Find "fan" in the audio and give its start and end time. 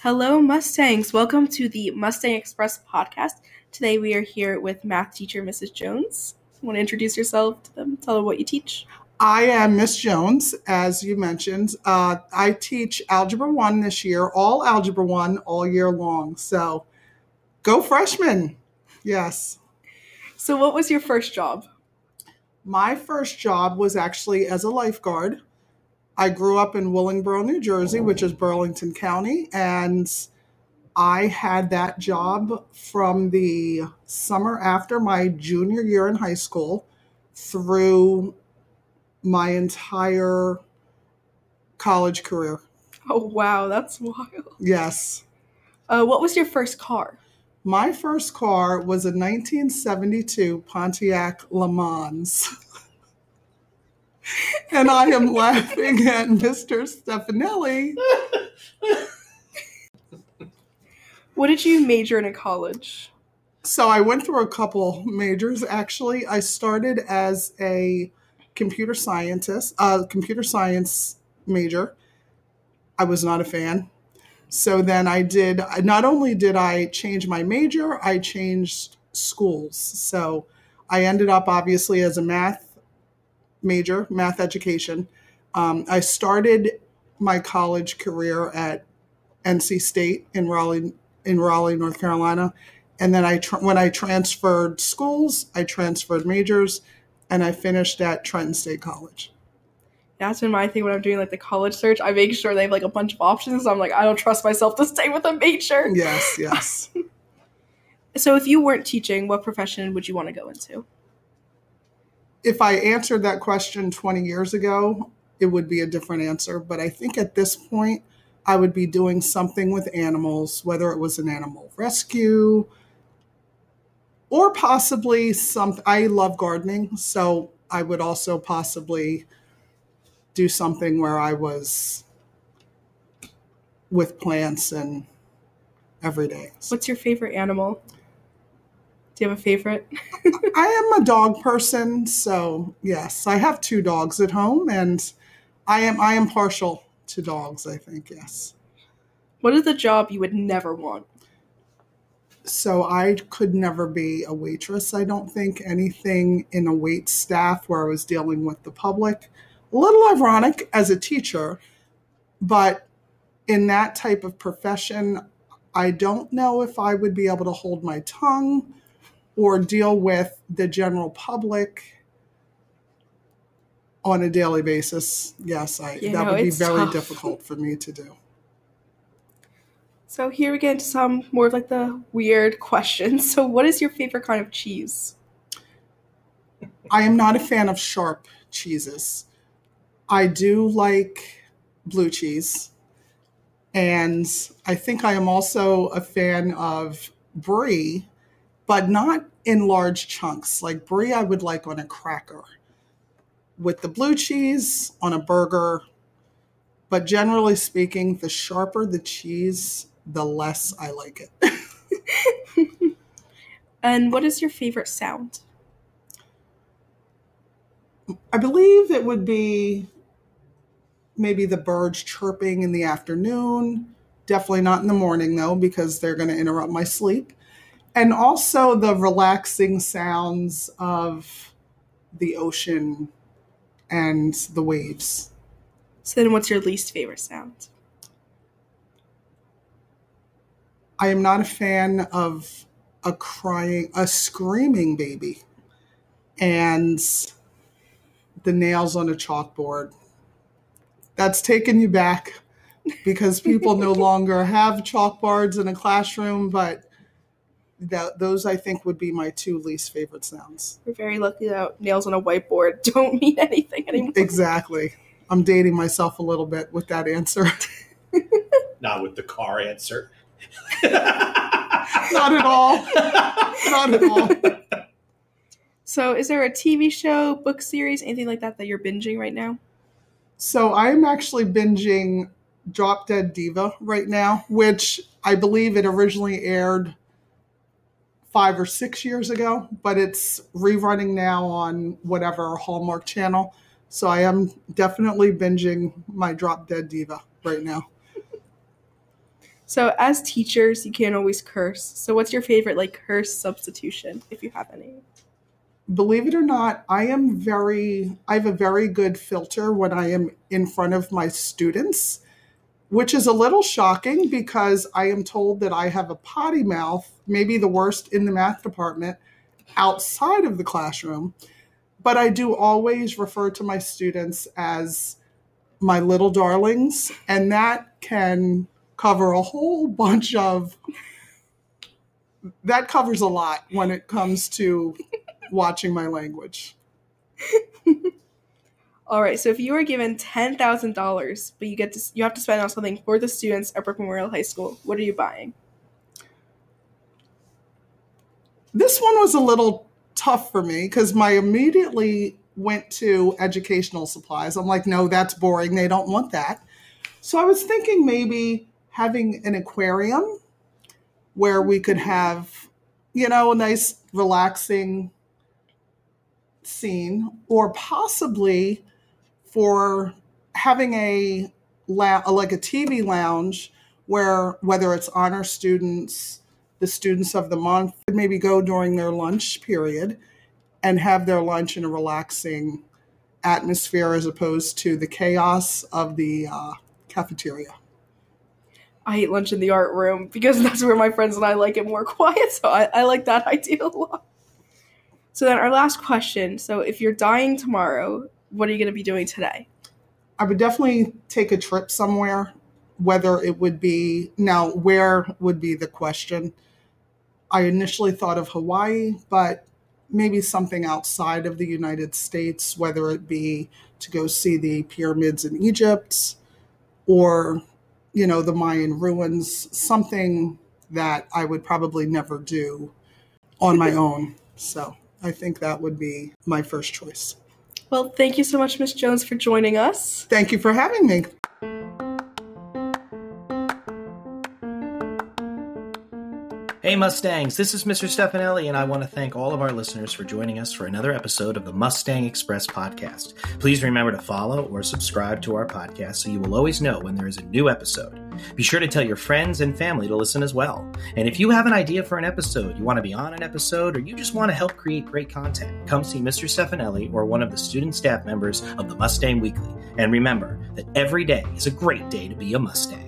73.44-73.88, 187.40-187.68, 196.00-196.54, 241.44-242.06